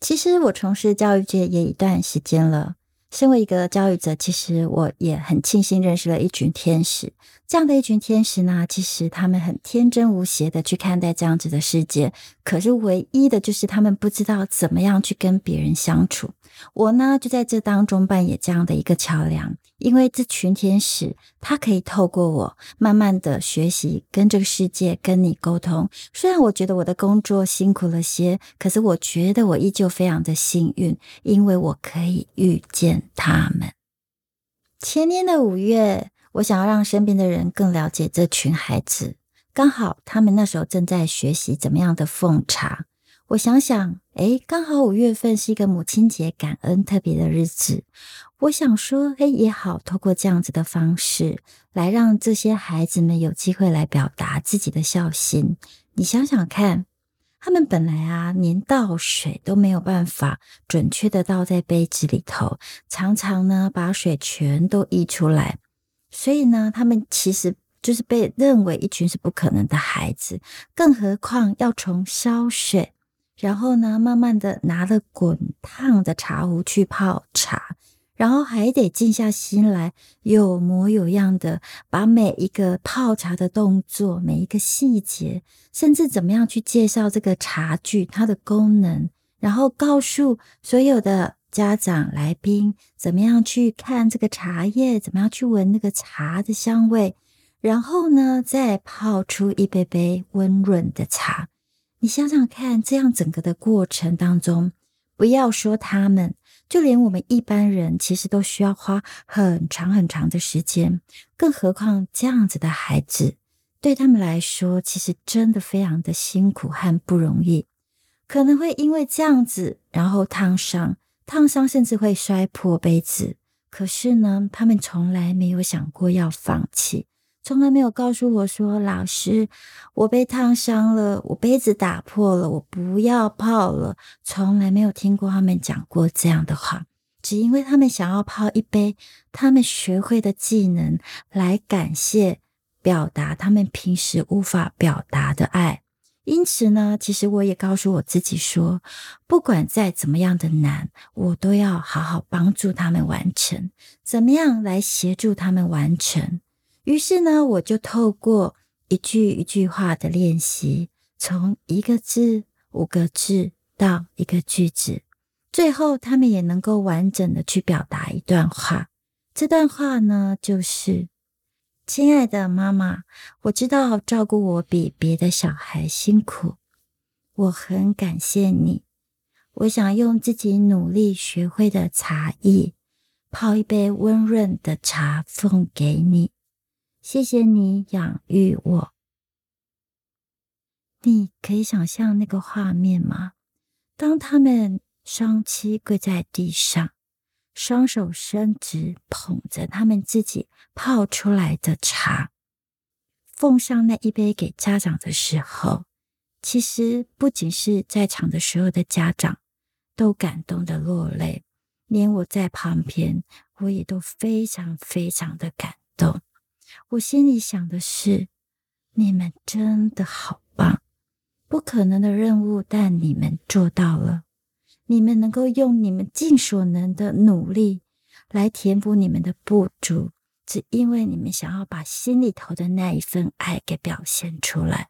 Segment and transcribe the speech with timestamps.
[0.00, 2.76] 其实我从事教育界也一段时间了。
[3.10, 7.12] 身为一个教育者，其实我也很庆幸认识了一群天使。
[7.46, 12.12] 这样的一群天使呢，其实他们很天真无邪的去看待这样子的世界。
[12.44, 16.30] 可是唯一的就是他们不知道怎么样去跟别人相处。
[16.74, 25.88] 我呢，就在这当中扮演这样的一个桥梁，因为这群天使，他可以透过我，慢慢的学习跟这个世界跟你沟通。
[26.12, 33.72] 虽然我觉得我的工作辛苦了些，可是我觉得我依旧非常的幸运，因为我可以遇见他们。
[34.80, 39.16] 前年的五月，我想要让身边的人更了解这群孩子，
[39.54, 42.84] 刚好他们那时候正在学习怎么样的奉茶。
[43.28, 47.84] 我想想，诶，刚好五月份是一个母亲节感恩特别的日子。
[48.38, 51.42] 我想说，诶，也好，透过这样子的方式
[51.74, 55.58] 来让这些孩子们有机会来表达自己的孝心。
[55.92, 56.86] 你想想看，
[57.38, 65.58] 他们本来啊，连倒水都没有办法准确的倒在杯子里头，常常呢把水全都溢出来。
[66.10, 70.40] 所以呢，他们其实就是被认为一群是不可能的孩子，
[70.74, 72.94] 更何况要从烧水。
[73.38, 77.76] 然后呢，慢慢的拿了滚烫的茶壶去泡茶，
[78.16, 97.14] 然后还得静下心来，有模有样的把每一个泡茶的动作、每一个细节，甚至怎么样去介绍这个茶具它的功能，然后告诉所有的家长来宾怎么样去看这个茶叶，怎么样去闻那个茶的香味，
[97.60, 101.48] 然后呢，再泡出一杯杯温润的茶。
[102.00, 104.70] 你想想看，这样整个的过程当中，
[105.16, 106.34] 不要说他们，
[106.68, 111.00] 就连我们一般人，其实都需要花很长很长的时间。
[111.36, 113.34] 更何况这样子的孩子，
[113.80, 117.66] 对他们来说，其实真的非常的辛苦和不容易。
[118.28, 120.96] 可能会因为这样子，然后烫伤，
[121.26, 123.36] 烫伤甚至会摔破杯子。
[123.70, 127.06] 可是呢，他们从来没有想过要放弃。
[127.48, 129.48] 从来没有告诉我说：“老师，
[129.94, 136.84] 我被烫伤了，我杯子打破了，我不要泡了。”从来没有听过他们讲过这样的话，
[137.22, 138.98] 只因为他们想要泡一杯
[139.32, 140.98] 他们学会的技能，
[141.32, 142.40] 来感谢、
[142.82, 145.80] 表达他们平时无法表达的爱。
[146.24, 148.82] 因此呢，其实我也告诉我自己说，
[149.26, 153.70] 不管再怎么样的难，我都要好好帮助他们完成。
[154.04, 156.42] 怎么样来协助他们完成？
[156.88, 158.56] 于是呢，我就透过
[158.88, 160.88] 一句一句话的练习，
[161.18, 165.02] 从一个字、五个字到一个句子，
[165.52, 168.88] 最后他们也能够完整的去表达一段话。
[169.34, 171.08] 这段话呢，就是
[171.86, 173.02] ：“亲爱的妈妈，
[173.42, 176.54] 我知道照顾我比别的小孩辛苦，
[177.34, 178.82] 我很感谢你。
[179.52, 182.72] 我想用自己努力学会的茶艺，
[183.30, 186.30] 泡一杯温润的茶奉给你。”
[187.10, 188.94] 谢谢你养育我。
[191.04, 193.32] 你可以想象那个画面吗？
[193.96, 196.90] 当他们双膝跪在地上，
[197.54, 202.30] 双手伸直，捧着他们自己泡出来的茶，
[203.32, 205.86] 奉上那一杯给家长的时候，
[206.42, 209.38] 其实不仅是在场的所有的家长
[209.96, 211.42] 都感动的落泪，
[211.86, 213.24] 连我在旁边，
[213.60, 216.20] 我也都非常非常的感动。
[216.90, 218.28] 我心里想的是，
[218.94, 220.80] 你们真的好棒，
[221.48, 224.24] 不可能的任务，但你们做到了。
[224.86, 227.82] 你们能够用你们尽所能的努力
[228.30, 230.10] 来填补你们的不足，
[230.46, 234.88] 只因为你们想要把心里头的那一份爱给表现出来。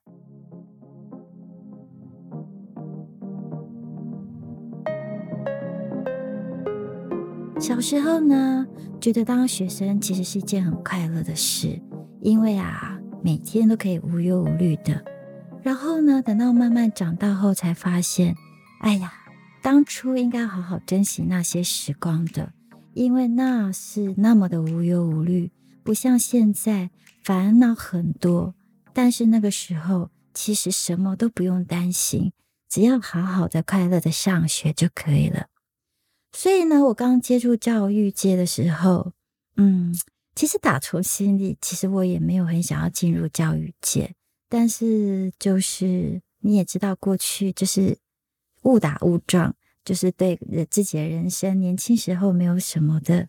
[7.68, 8.66] 小时候呢，
[8.98, 11.78] 觉得当学生其实是一件很快乐的事，
[12.22, 15.04] 因为啊，每天都可以无忧无虑的。
[15.62, 18.34] 然后呢，等到慢慢长大后，才发现，
[18.80, 19.12] 哎呀，
[19.60, 22.54] 当初应该好好珍惜那些时光的，
[22.94, 25.52] 因为那是那么的无忧无虑，
[25.84, 26.88] 不像现在
[27.22, 28.54] 烦恼很多。
[28.94, 32.32] 但是那个时候，其实什么都不用担心，
[32.66, 35.48] 只要好好的快乐的上学就可以了。
[36.38, 39.12] 所以呢，我刚接触教育界的时候，
[39.56, 39.92] 嗯，
[40.36, 44.14] 其实打从心里，其实我也没有很想要进入教育界。
[44.48, 47.98] 但是，就是你也知道，过去就是
[48.62, 50.38] 误打误撞，就是对
[50.70, 53.26] 自己的人生年轻时候没有什么的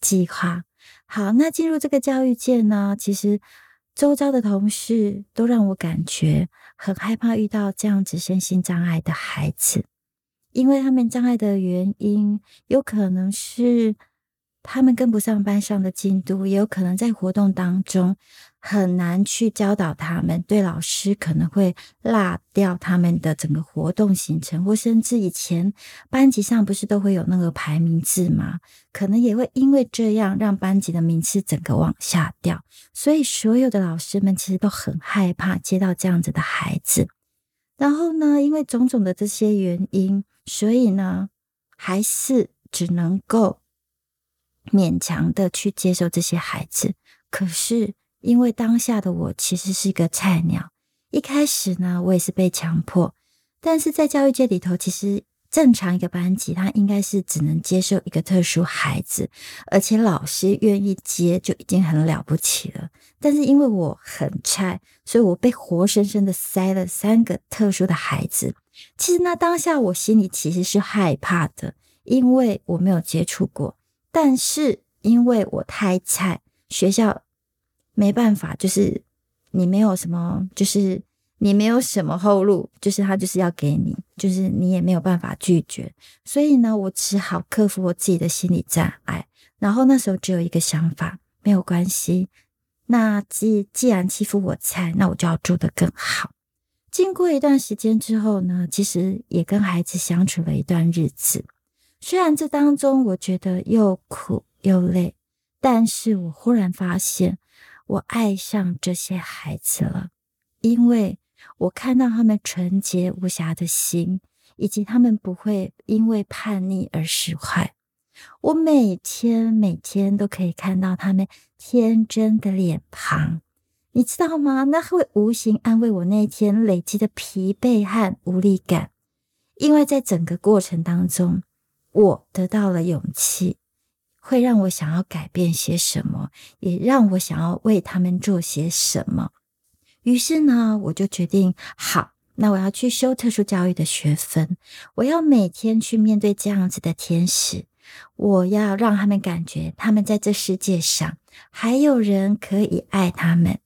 [0.00, 0.62] 计划。
[1.04, 3.40] 好，那进入这个教育界呢，其实
[3.92, 9.84] 周遭的同事都让我感觉很害怕遇到这样子身心障碍的孩子。
[10.52, 13.94] 因为他们障碍的原因，有可能是
[14.62, 18.16] 他们跟不上班上的进度，也有可能在活动当中
[18.60, 20.40] 很难去教导他们。
[20.46, 25.72] 对老师可能会落掉他们的整个活动行程，或甚至以前
[26.08, 28.60] 班级上不是都会有那个排名制吗？
[28.92, 32.62] 可能也会因为这样让班级的名次整个往下掉。
[32.92, 37.08] 所以所有的老师们其实都很害怕接到这样子的孩子。
[37.82, 40.24] 然后呢，因为种种的这些原因。
[40.46, 41.30] 所以呢，
[41.76, 43.60] 还是只能够
[44.72, 46.94] 勉强的去接受这些孩子。
[47.30, 50.70] 可是，因为当下的我其实是一个菜鸟，
[51.10, 53.14] 一开始呢，我也是被强迫。
[53.60, 59.28] 但是在教育界里头，其实正常一个班级，他应该是只能接受一个特殊孩子，
[59.66, 62.88] 而且老师愿意接就已经很了不起了。
[63.20, 68.56] 但是因为我很菜，所以我被活生生的塞了三个特殊的孩子。
[68.96, 73.76] 其实那当下我心里其实是害怕的，因为我没有接触过。
[74.10, 76.40] 但是因为我太菜，
[76.70, 77.22] 学校
[77.94, 79.02] 没办法，就是
[79.50, 81.02] 你没有什么，就是
[81.38, 85.92] 你没有什么后路，就是他就是要给你，就是你也没有办法拒绝。
[86.24, 89.26] 所以呢，我只好克服我自己的心理障碍。
[89.58, 92.28] 然后那时候只有一个想法，没有关系。
[92.86, 96.30] 那既既然欺负我菜，那我就要做得更好。
[96.88, 101.44] 经过一段时间之后呢，其实也跟孩子相处了一段日子。
[102.00, 105.16] 虽然这当中我觉得又苦又累，
[105.60, 107.38] 但是我忽然发现，
[107.88, 110.10] 我爱上这些孩子了，
[110.60, 111.18] 因为
[111.58, 114.20] 我看到他们纯洁无瑕的心，
[114.56, 117.74] 以及他们不会因为叛逆而使坏。
[118.40, 123.40] 我每天每天都可以看到他们天真的脸庞。
[123.92, 124.64] 你知道吗？
[124.64, 128.90] 那会无形安慰我那一天累积的疲惫和无力感，
[129.56, 131.42] 因为在整个过程当中，
[131.90, 133.58] 我得到了勇气，
[134.18, 136.30] 会让我想要改变些什么，
[136.60, 139.30] 也让我想要为他们做些什么。
[140.02, 144.56] 于是呢，我就决定，好，那我要去修特殊教育的学分，
[144.96, 147.66] 我要每天去面对这样子的天使，
[148.16, 151.18] 我要让他们感觉，他们在这世界上
[151.50, 153.58] 还有人可以爱他们。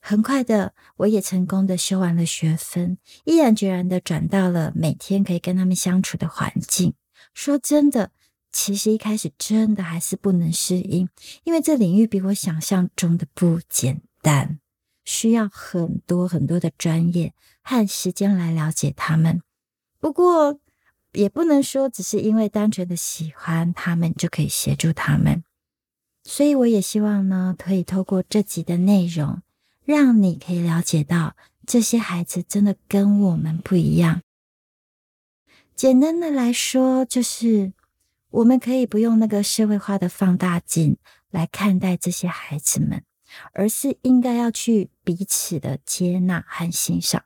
[0.00, 6.94] 很快的，我也成功的修完了学分，毅然决然的转到了每天可以跟他们相处的环境。
[7.34, 8.10] 说真的，
[8.50, 11.08] 其实一开始真的还是不能适应，
[11.44, 14.60] 因为这领域比我想象中的不简单，
[15.08, 17.32] 需要很多很多的专业
[17.62, 19.40] 和时间来了解他们。
[19.98, 20.60] 不过，
[21.12, 25.42] 也不能说只是因为单纯的喜欢他们就可以协助他们。
[26.24, 29.40] 所以，我也希望呢，可以透过这集的内容。
[29.86, 31.34] 让你可以了解到，
[31.66, 34.20] 这些孩子真的跟我们不一样。
[35.74, 37.72] 简单的来说，就是
[38.28, 40.98] 我们可以不用那个社会化的放大镜
[41.30, 43.02] 来看待这些孩子们，
[43.52, 47.24] 而是应该要去彼此的接纳和欣赏。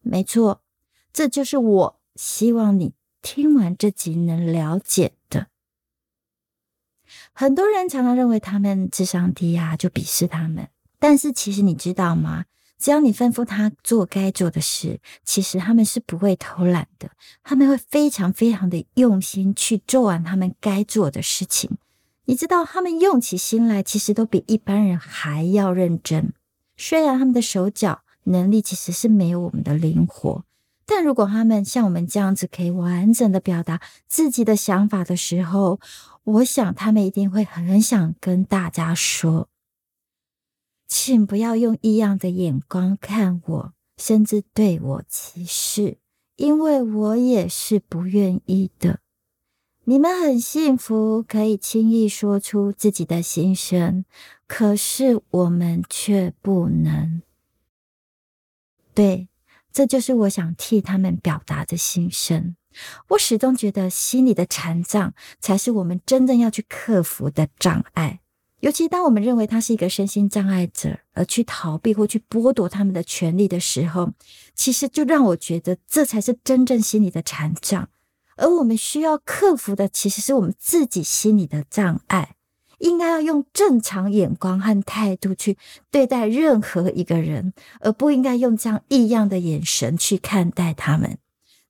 [0.00, 0.62] 没错，
[1.12, 2.92] 这就是我希望你
[3.22, 5.48] 听完这集能了解的。
[7.32, 10.68] 很多人常常认为他们智商低啊，就鄙视他们。
[10.98, 12.44] 但是其实你知道吗？
[12.76, 17.10] 只要你吩咐他做该做的事，其实他们是不会偷懒的。
[17.42, 21.78] 他们会非常非常的用心去做完他们该做的事情。
[22.26, 26.32] 你知道，他们用起心来，其实都比一般人还要认真。
[26.76, 30.44] 虽然他们的手脚能力其实是没有我们的灵活，
[30.86, 35.78] 但如果他们像我们这样子可以完整的表达自己的想法的时候，
[36.24, 39.48] 我想他们一定会很想跟大家说。
[40.88, 45.98] 请不要用异样的眼光看我，甚至对我歧视，
[46.36, 49.00] 因为我也是不愿意的。
[49.86, 54.06] 你们很幸福，可以轻易说出自己的心声，
[54.46, 57.20] 可是我们却不能。
[58.94, 59.28] 对，
[59.70, 62.56] 这就是我想替他们表达的心声。
[63.08, 68.20] 我始终觉得，心理的残障才是我们真正要去克服的障碍。
[68.60, 74.12] 尤其当我们认为他是一个身心障碍者，而去逃避或去剥夺他们的权利的时候，
[74.54, 77.90] 其实就让我觉得这才是真正心理的残障。
[78.36, 82.36] 而我们需要克服的，其实是我们自己心理的障碍。
[82.78, 85.56] 应该要用正常眼光和态度去
[85.90, 91.18] 对待任何一个人，而不应该用这样异样的眼神去看待他们。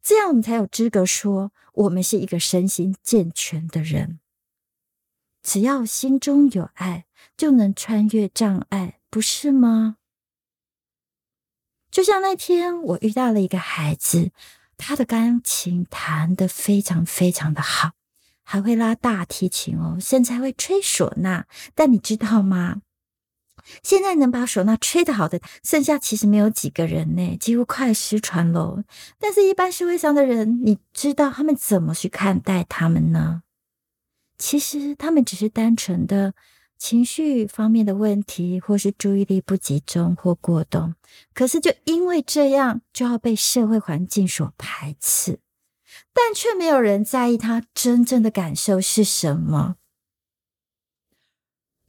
[0.03, 4.19] 这样我们才有资格说我们是一个身心健全的人。
[5.43, 7.05] 只要心中有爱，
[7.37, 9.99] 就能穿越障碍，不是吗？
[11.91, 14.33] 就像那天我遇到了一个孩子，
[14.77, 17.93] 他的钢琴弹得非常非常的好，
[18.43, 21.45] 还会拉大提琴哦，甚至还会吹唢呐。
[21.75, 22.83] 但你知道吗？
[23.83, 28.85] 现在能把唢呐吹得好的，剩下其实没有几个人呢，几乎快失传喽。
[29.19, 33.43] 但是，一般社会上的人，你知道他们怎么去看待他们呢？
[34.37, 36.35] 其实，他们只是单纯的
[36.79, 40.95] 情绪方面的问题，或是注意力不集中或过动。
[41.33, 45.41] 可是，就因为这样，就要被社会环境所排斥，
[46.13, 49.77] 但却没有人在意他真正的感受是什么。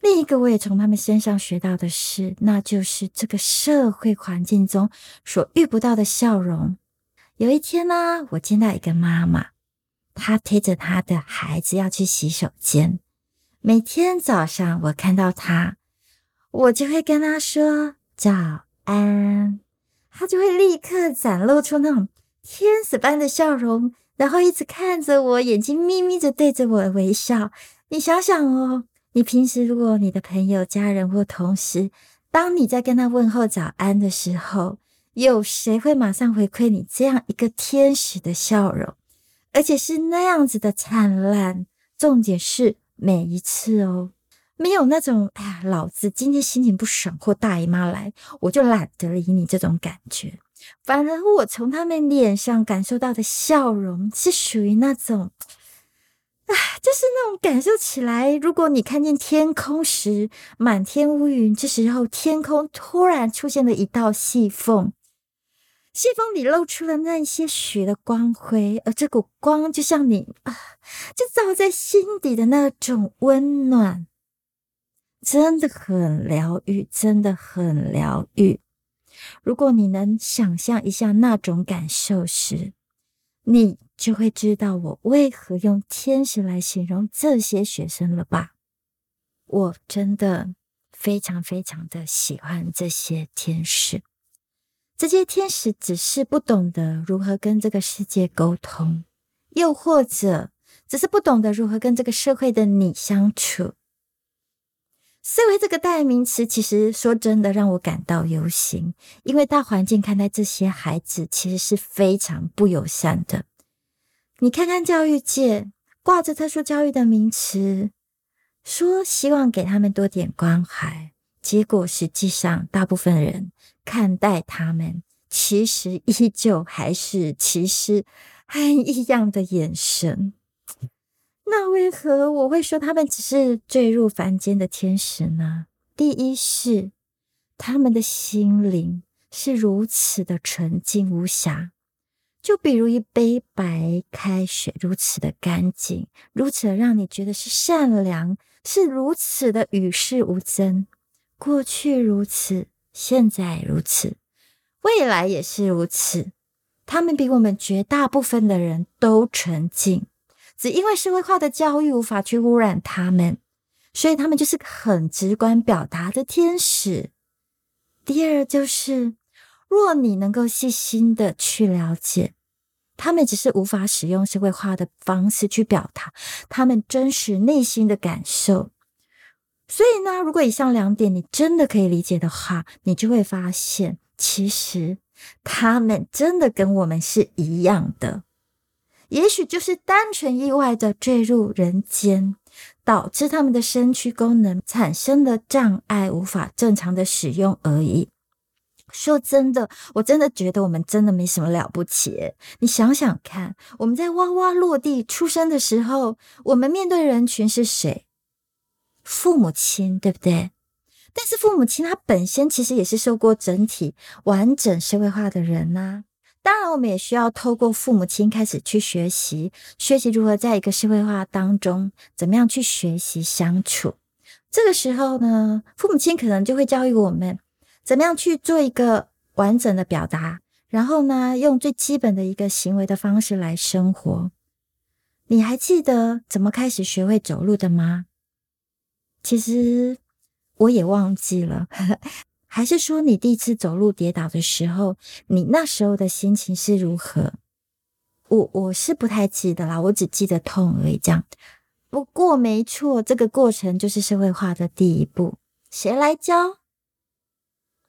[0.02, 4.90] 另一个我也从他们身上学到的是，那就是这个社会环境中
[5.26, 6.78] 所遇不到的笑容。
[7.38, 9.48] 有一天呢，我见到一个妈妈，
[10.14, 13.00] 她推着她的孩子要去洗手间。
[13.68, 15.78] 每天早上我看到他，
[16.52, 18.32] 我就会跟他说早
[18.84, 19.60] 安，
[20.12, 22.08] 他就会立刻展露出那种
[22.44, 27.50] 天使般的笑容，然后一直看着我，眼睛眯眯着对着我微笑。
[27.90, 28.84] 你想想哦。
[29.14, 31.90] 你平时如果你的朋友、家人或同事，
[32.30, 34.78] 当你在跟他问候早安的时候，
[35.16, 38.94] 有谁会马上回馈你这样一个天使的笑容，
[39.54, 41.66] 而且是那样子的灿烂？
[41.98, 44.12] 重点是每一次哦，
[44.58, 50.40] 没有那种哎呀，老子今天心情不爽或大姨妈来，我就懒得理你这种感觉。
[50.84, 55.32] 反而我从他们脸上感受到的笑容，是属于那种。
[56.48, 64.94] 啊，就是那种感受起来，如果你看见天空时满天乌云，这时候天空突然出现了一道细缝，
[65.96, 70.54] 信封里露出了那些雪的光辉，而这股光就像你啊，
[71.16, 74.06] 就照在心底的那种温暖，
[75.22, 78.60] 真的很疗愈，真的很疗愈。
[79.42, 82.74] 如果你能想象一下那种感受时，
[83.46, 83.80] 你。
[83.98, 88.54] 就会知道我为何用天使来形容这些学生了吧？
[89.46, 90.54] 我真的
[90.92, 94.04] 非常非常的喜欢这些天使。
[94.98, 99.04] 这些天使只是不懂得如何跟这个世界沟通，
[99.50, 100.52] 又或者
[100.88, 103.74] 只是不懂得如何跟这个社会的你相处。
[105.22, 113.44] 社会这个代名词，其实说真的让我感到忧心，因为大环境看待这些孩子其实是非常不友善的。
[114.40, 115.72] 你看看教育界
[116.04, 117.90] 挂着特殊教育的名词，
[118.64, 121.12] 说希望给他们多点关怀，
[121.46, 123.52] 结果实际上大部分人
[123.86, 128.04] 看待他们，其实依旧还是歧视
[128.48, 130.34] 和异样的眼神。
[131.46, 135.68] 那为何我会说他们只是坠入凡间的天使呢？
[135.96, 136.92] 第一是
[137.60, 141.74] 他们的心灵是如此的纯净无瑕。
[142.42, 150.88] 就比如一杯白开水，如此的干净，如此的让你觉得是善良，是如此的与世无争。
[151.38, 154.16] 过去如此，现在如此，
[154.82, 156.32] 未来也是如此。
[156.86, 160.08] 他们比我们绝大部分的人都纯净，
[160.58, 163.38] 只因为社会化的教育无法去污染他们，
[163.94, 167.12] 所以他们就是很直观表达的天使。
[168.04, 169.16] 第二就是。
[169.68, 172.36] 若你能够细心的去了解，
[172.96, 176.14] 他们只是无法使用社会化的方式去表达
[176.48, 178.70] 他们真实内心的感受。
[179.68, 184.98] 所以呢，如果以上两点你真的可以理解的话，你就会发现，其实
[185.44, 188.24] 他们真的跟我们是一样的，
[189.10, 192.36] 也许就是单纯意外的坠入人间，
[192.84, 198.10] 导致他们的身躯功能产生了障碍，无法正常的使用而已。
[198.92, 202.34] 说真的，我真的觉得我们真的没什么了不起。
[202.60, 208.05] 你想想看，我们在哇哇落地出生的时候，我们面对人群是谁？
[209.06, 210.52] 父母亲，对不对？
[211.14, 213.96] 但是父母亲他本身其实也是受过整体
[214.26, 216.04] 完整社会化的人呐。
[216.42, 223.96] 当然，我们也需要透过父母亲开始去学习，学习如何在一个社会化当中，怎么样去学习相处。
[224.52, 227.40] 这个时候呢，父母亲可能就会教育我们。
[227.84, 230.42] 怎么样去做一个完整的表达？
[230.68, 234.32] 然后呢，用最基本的一个行为的方式来生活。
[235.28, 238.06] 你还记得怎么开始学会走路的吗？
[239.26, 239.98] 其实
[240.58, 241.68] 我也忘记了。
[242.46, 244.96] 还是说你第一次走路跌倒的时候，
[245.28, 247.34] 你那时候的心情是如何？
[248.30, 250.98] 我我是不太记得啦，我只记得痛而已。
[250.98, 251.24] 这样。
[251.90, 255.40] 不过没错，这个过程就是社会化的第一步。
[255.72, 256.60] 谁来教？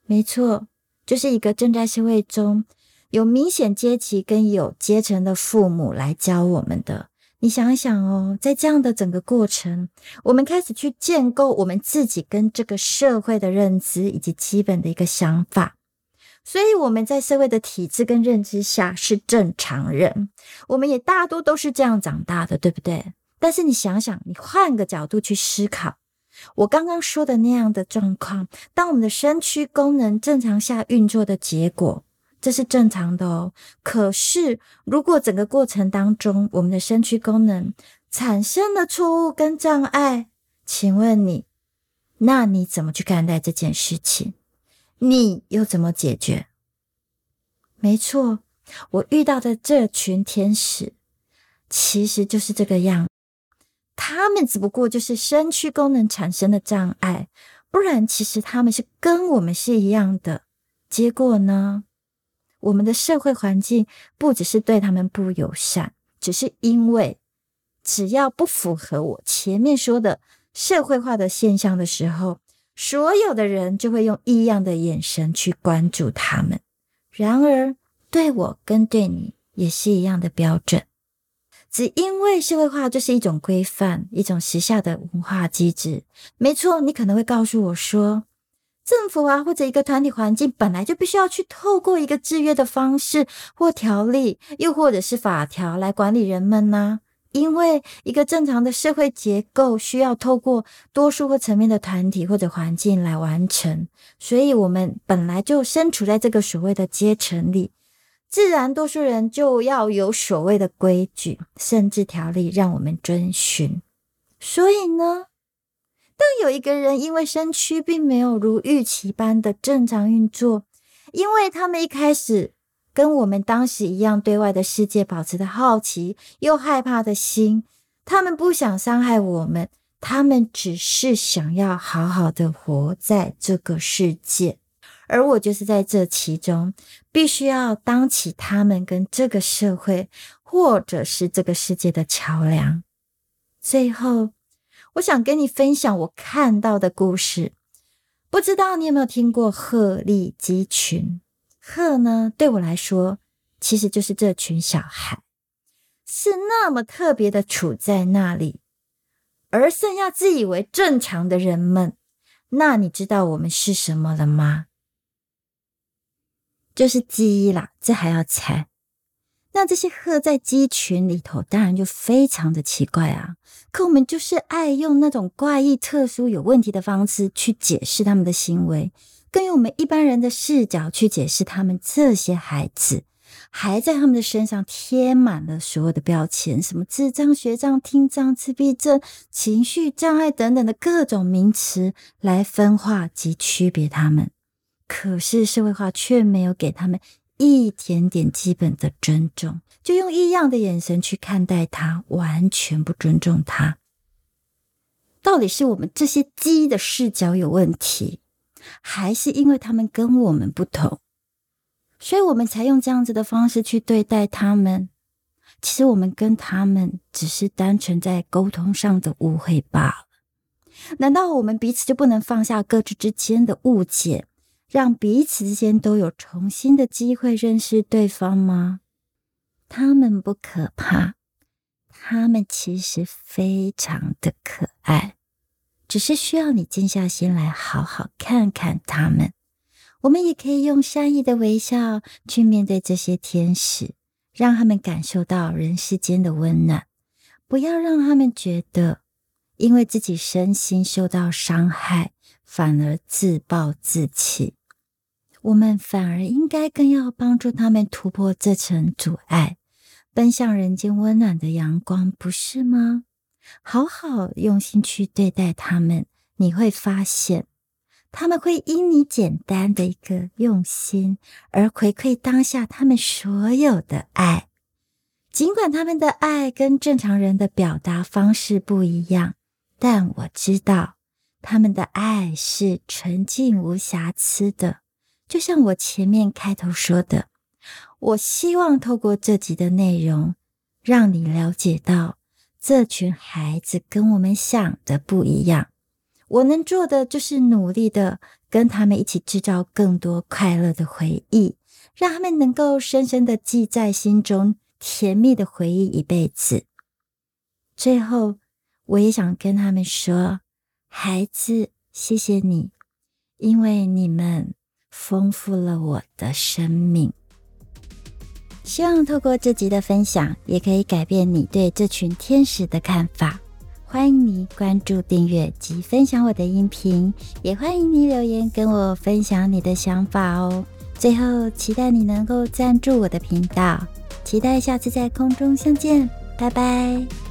[0.06, 0.66] 没错，
[1.04, 2.64] 就是一个正在社会中
[3.10, 7.10] 有明显阶级跟有阶层的父母来教我们的。
[7.46, 9.88] 你想想哦，在这样的整个过程，
[10.24, 15.76] 我们开始去建构我们自己跟这个社会的认知以及基本的一个想法。
[16.42, 20.30] 所以我们在社会的体制跟认知下是正常人，
[20.66, 23.12] 我们也大多都是这样长大的，对不对？
[23.38, 25.98] 但是你想想，你换个角度去思考，
[26.56, 32.02] 我刚刚说的那样的状况，当我们的身躯功能正常下运作的结果，
[32.40, 33.52] 这是正常的哦。
[33.82, 37.72] 可是如果整个过程当中，我们的身躯功能
[38.10, 40.28] 产生了错误跟障碍，
[40.64, 41.44] 请问你，
[42.18, 44.34] 那你怎么去看待这件事情？
[44.98, 46.46] 你又怎么解决？
[47.76, 48.38] 没错，
[48.90, 50.94] 我遇到的这群天使，
[51.68, 53.06] 其实就是这个样。
[53.94, 57.28] 他们只不过就是身躯功能产生的障碍，
[57.70, 60.42] 不然其实他们是跟我们是一样的。
[60.88, 61.84] 结果呢，
[62.66, 67.18] 我们的社会环境不只是对他们不友善，只是因为
[67.82, 70.20] 只要不符合我前面说的
[70.54, 72.38] 社会化的现象的时候。
[72.78, 76.60] 所有的人就会用异样的眼神去关注他们，
[77.10, 77.74] 然而
[78.10, 80.82] 对我跟对你也是一样的标准。
[81.70, 86.02] 只因为社会化就是一种规范，一种时下的文化机制。
[86.36, 88.24] 没错，你可能会告诉我说，
[88.86, 93.26] 政府啊或者一个团体环境本来就必须要去透过一个制约的方式
[93.56, 97.00] 或条例，又或者是法条来管理人们呢？
[97.32, 103.88] 因为一个正常的社会结构需要透过多数或层面的团体或者环境来完成，
[104.18, 107.72] 所以我们本来就身处在这个所谓的阶层里，
[108.30, 113.82] 自然多数人就要有所谓的规矩甚至条例让我们遵循。
[114.40, 115.26] 所以呢，
[116.16, 120.64] 当有一个人因为身躯并没有如预期般的正常运作，
[121.12, 122.52] 因为他们一开始。
[122.94, 127.62] 跟我们当时一样，对外的世界保持着好奇又害怕的心。
[128.06, 129.68] 他们不想伤害我们，
[130.00, 134.56] 他们只是想要好好的活在这个世界。
[135.08, 136.72] 而我就是在这其中，
[137.12, 140.08] 必须要当起他们跟这个社会
[140.42, 142.82] 或者是这个世界的桥梁。
[143.60, 144.30] 最后，
[144.96, 147.52] 我想跟你分享我看到的故事。
[148.30, 151.20] 不知道你有没有听过鹤立鸡群？
[151.60, 152.32] 鹤呢？
[152.36, 153.18] 对我来说，
[153.60, 155.22] 其实就是这群小孩，
[156.06, 158.60] 是那么特别的处在那里，
[159.50, 161.96] 而剩下自以为正常的人们，
[162.50, 164.66] 那你知道我们是什么了吗？
[166.74, 168.68] 就是鸡啦，这还要猜？
[169.56, 173.36] 那这些鹤在鸡群里头，当然就非常的奇怪啊。
[173.72, 178.92] 可我们就是爱用那种怪异、特殊、有问题的方式去解释他们的行为。
[179.30, 183.04] 更用我们一般人的视角去解释他们这些孩子，
[183.48, 194.30] 还在他们的身上贴满了所有的标签，什么智障、学障、听障、自闭症、情绪障碍等等的各种名词来分化及区别他们。
[194.86, 197.00] 可是社会化却没有给他们
[197.38, 203.78] 一点点基本的尊重，就用异样的眼神去看待他，完全不尊重他。
[205.22, 208.20] 到底是我们这些鸡的视角有问题？
[208.80, 210.98] 还是因为他们跟我们不同，
[212.00, 214.88] 所以我们才用这样子的方式去对待他们。
[215.62, 219.94] 其实我们跟他们只是单纯在沟通上的误会罢了。
[220.98, 224.26] 难道我们彼此就不能放下各自之间的误解，
[224.68, 228.80] 让彼此之间都有重新的机会认识对方吗？
[229.68, 231.14] 他们不可怕，
[231.88, 235.16] 他们其实非常的可爱。
[235.88, 239.32] 只是需要你静下心来，好好看看他们。
[240.02, 243.94] 我们也可以用善意的微笑去面对这些天使，
[244.32, 246.86] 让他们感受到人世间的温暖。
[247.48, 249.02] 不要让他们觉得，
[249.56, 252.12] 因为自己身心受到伤害，
[252.46, 254.54] 反而自暴自弃。
[255.42, 259.58] 我们反而应该更要帮助他们突破这层阻碍，
[260.14, 263.04] 奔向人间温暖的阳光，不是吗？
[263.62, 266.06] 好好用心去对待他们，
[266.36, 267.46] 你会发现
[268.10, 271.18] 他们会因你简单的一个用心
[271.50, 274.48] 而回馈当下他们所有的爱。
[275.30, 279.34] 尽管他们的爱跟正常人的表达方式不一样，
[279.78, 280.95] 但我知道
[281.48, 284.80] 他们的爱是纯净无瑕疵的。
[285.28, 287.28] 就像我前面开头说的，
[288.00, 290.34] 我希望透过这集的内容，
[290.82, 292.18] 让你了解到。
[292.60, 295.68] 这群孩子跟我们想的不一样，
[296.26, 298.18] 我能做的就是努力的
[298.50, 301.54] 跟他们一起制造更多快乐的回忆，
[301.94, 306.64] 让他们能够深深的记在心中，甜蜜的回忆一辈子。
[307.76, 308.38] 最后，
[308.86, 310.40] 我也想跟他们说，
[310.88, 312.70] 孩子，谢谢你，
[313.38, 314.54] 因为你们
[314.90, 317.12] 丰富了我的生命。
[318.64, 323.38] 希望透过这集的分享，也可以改变你对这群天使的看法。
[323.84, 330.64] 欢迎你关注、订阅及分享我的音频，也欢迎你留言跟我分享你的想法哦。
[330.98, 333.78] 最后，期待你能够赞助我的频道，
[334.24, 337.25] 期待下次在空中相见，拜拜。